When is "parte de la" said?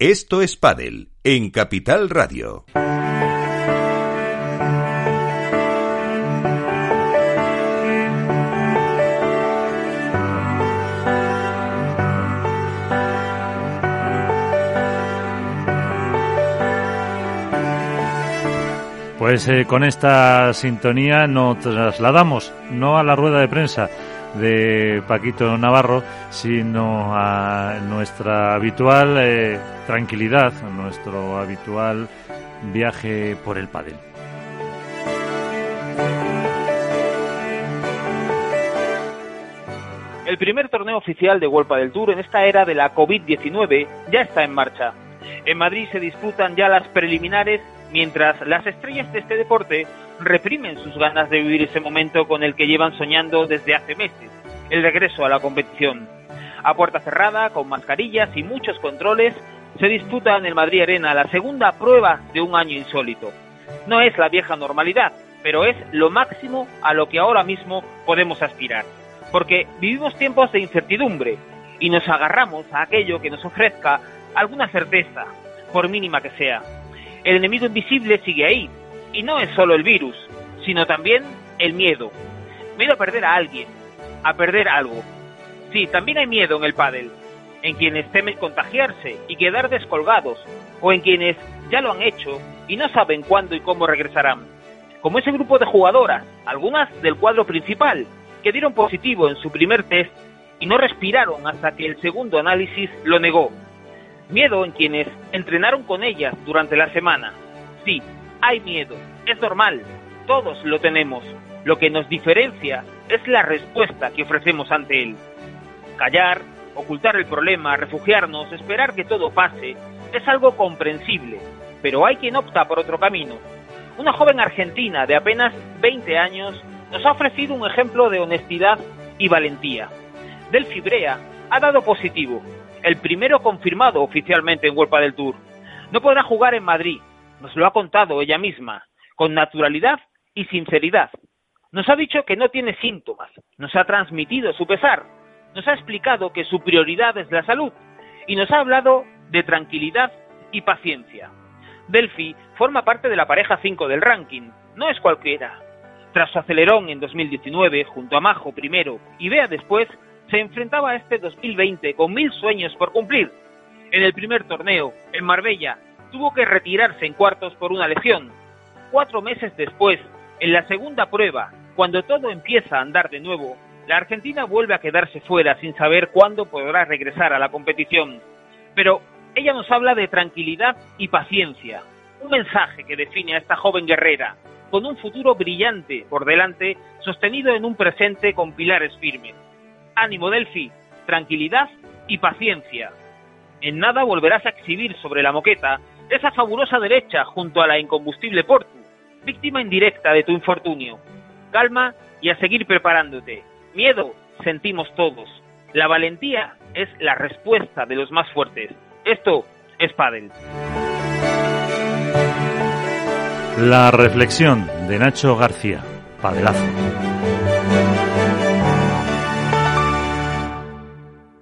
152.84-153.26